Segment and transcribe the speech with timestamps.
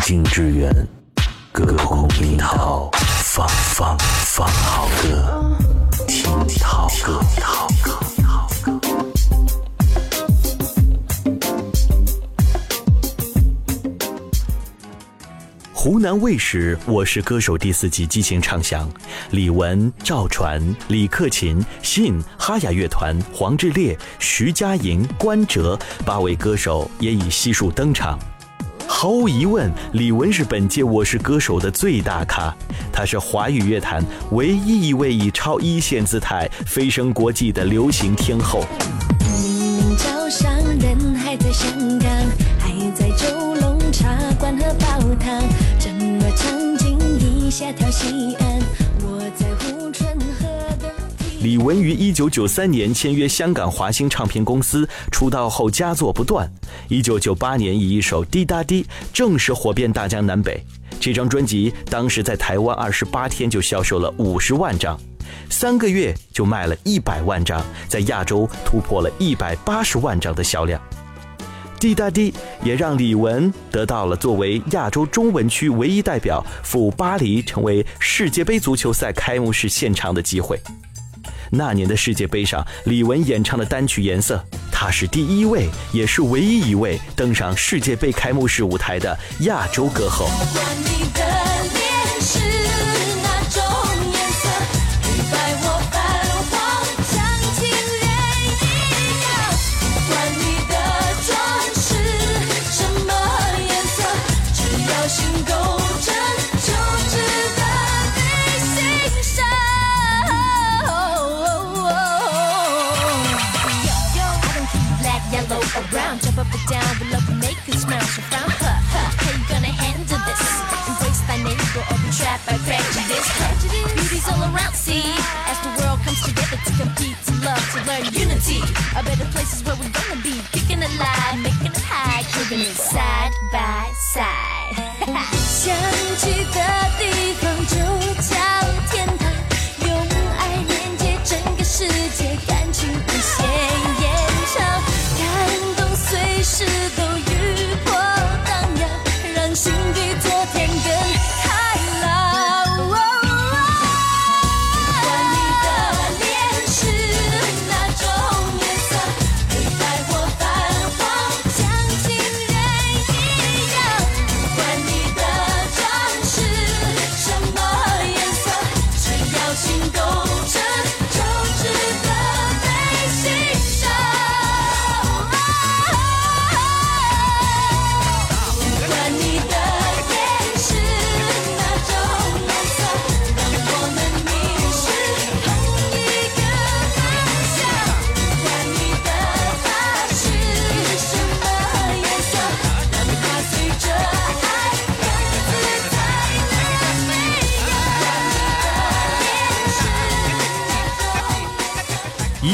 [0.00, 0.88] 静致远，
[1.52, 2.90] 隔空听涛，
[3.24, 5.56] 放放放好歌，
[6.06, 6.24] 听
[6.60, 7.20] 涛歌。
[15.72, 18.88] 湖南卫视《我是歌手》第四季激情唱响，
[19.30, 28.18] 李玟、赵传、李克勤、信、哈雅乐团、黄致列、徐佳莹、关喆八位歌手也已悉数登场。
[29.00, 32.52] 毫无疑问，李玟是本届《我是歌手》的最大咖，
[32.92, 38.64] 她是华语乐坛唯一一位以超一线姿态飞升国际的流行天后。
[39.20, 41.70] 明明早上人还在香
[42.00, 42.10] 港，
[42.58, 45.44] 还在九龙茶馆喝煲汤，
[45.78, 48.57] 这么场景一下跳西安，
[51.48, 56.46] 李玟于一九九三年签约香港华星唱片公司，出道后佳作不断。
[56.88, 58.82] 一九九八年以一首《滴答滴》
[59.14, 60.62] 正式火遍大江南北。
[61.00, 65.00] 这张专辑当时在台湾二十八天就销售了五十万张，
[65.48, 70.78] 三个月就卖了一百万张，在亚洲突破了一百八十万张的销量。
[71.80, 80.60] 滴答滴也让李玟得到了作为亚洲中文区唯一代表赴巴黎成为世界杯足球赛开幕式现场的机会。
[81.50, 84.36] 那年的世界杯上，李玟演唱的单曲《颜色》，
[84.72, 90.28] 她是第一位，也是唯一一位登上世界杯开幕式舞台的亚洲歌后。
[128.38, 130.07] A better place is where we go.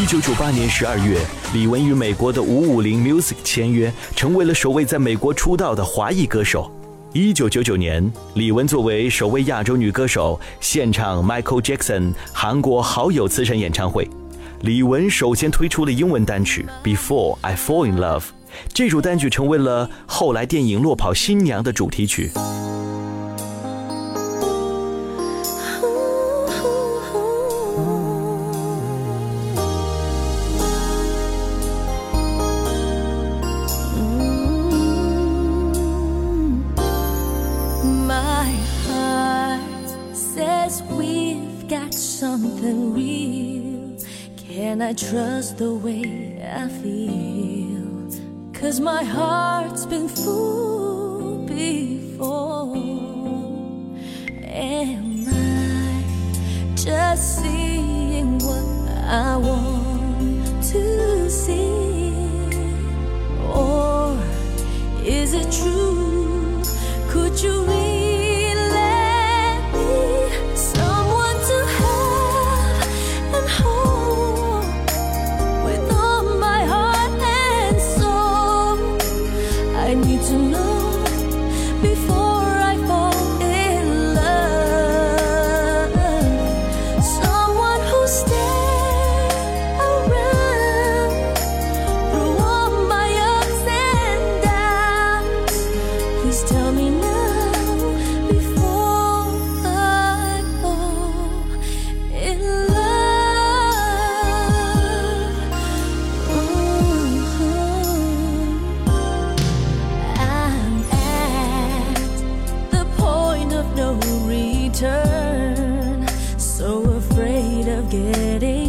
[0.04, 1.18] 一九九八年十二月，
[1.54, 6.70] 李玟与美国的五五零 Music 签约，成为了首位在美国出道的华裔歌手。
[7.14, 14.06] 一九九九年，李玟作为首位亚洲女歌手，献唱 Michael Jackson 韩国好友慈善演唱会。
[14.60, 18.20] 李玟首先推出了英文单曲《Before I Fall in Love》，
[18.74, 22.30] 这首单曲成为了后来电影《落跑新娘》的主题曲。
[42.24, 43.98] Something real.
[44.48, 47.84] Can I trust the way I feel?
[48.58, 52.76] Cause my heart's been fooled before.
[54.42, 56.02] Am I
[56.74, 58.68] just seeing what
[59.26, 62.08] I want to see?
[63.62, 64.16] Or
[65.04, 66.03] is it true?
[117.94, 118.63] getting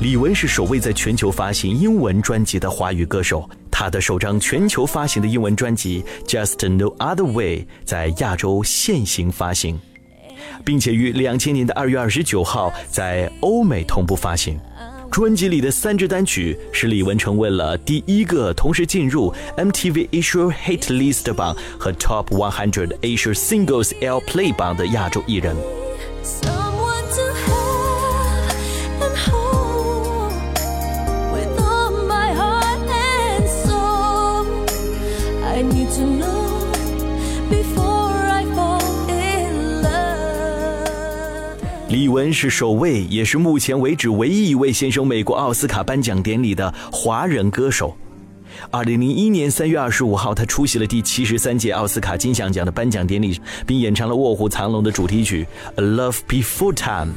[0.00, 3.48] 李玟是首位在全球发行英文专辑的华语歌手。
[3.70, 9.78] 她的首张全球发行的英文专辑《Just No Other Way》在亚洲现行发行，
[10.64, 14.58] 并且于两千年的二月二十九号在欧美同步发行。
[15.10, 25.54] 专辑里的三支单曲使李玟成为了第一个同时进入 MTV Asia Hit List 榜和 Top 100 Asia Singles Airplay 榜的亚洲艺人。
[41.90, 47.96] 李玟是首位，也是目前为止唯一一位先生美国奥斯卡颁奖典礼的华人歌手。
[48.70, 55.44] 二零零一年三月二十五号，他出席了第七十三届奥斯卡金像奖的颁奖典礼，并演唱了《卧虎藏龙》的主题曲
[55.82, 57.12] 《A Love Before Time》。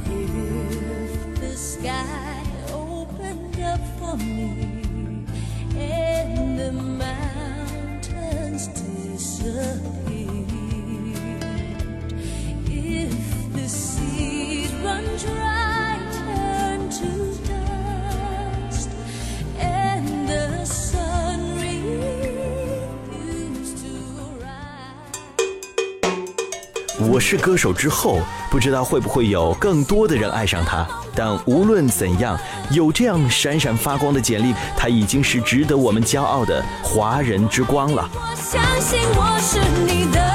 [27.14, 28.18] 我是歌手之后，
[28.50, 30.84] 不知道会不会有更多的人爱上他。
[31.14, 32.36] 但无论怎样，
[32.72, 38.10] 有这样闪闪发光的简历，他已经是值得我们骄傲的华人之光了。
[38.14, 40.33] 我相信我是你的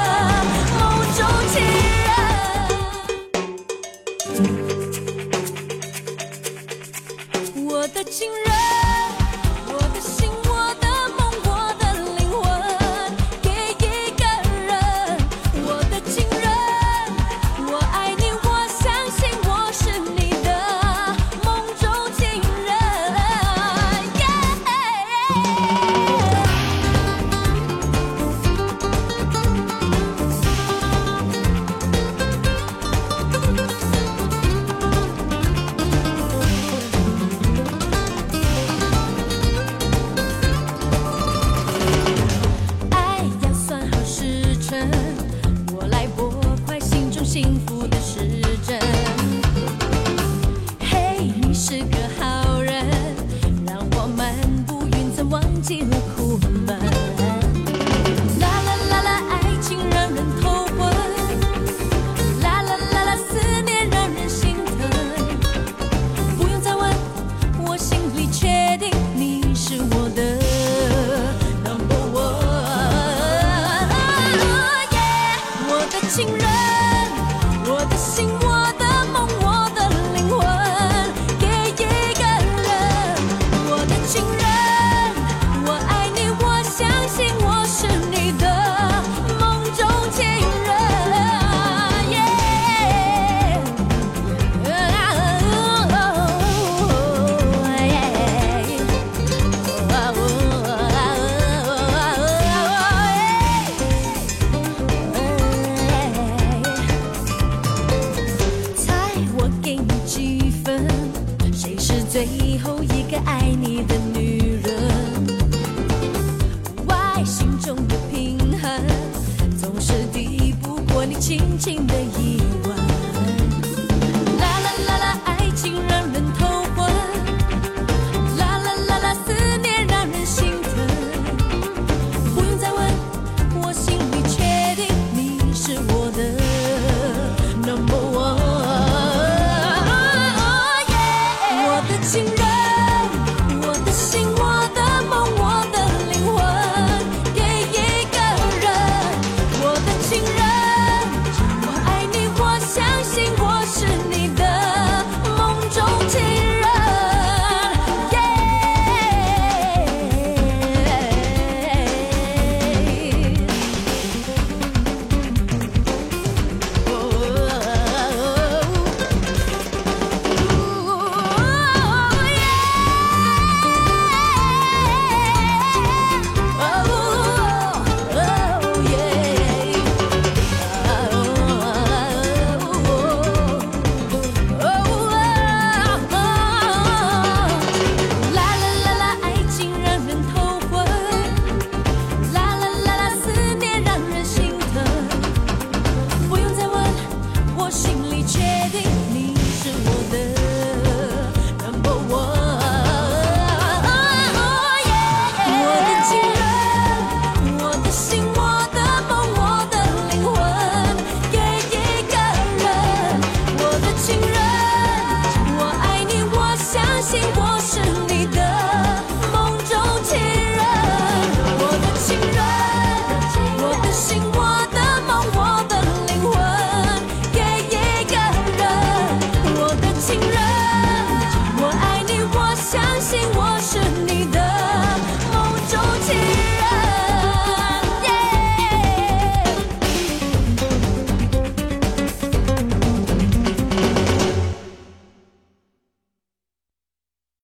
[76.20, 76.79] 情人。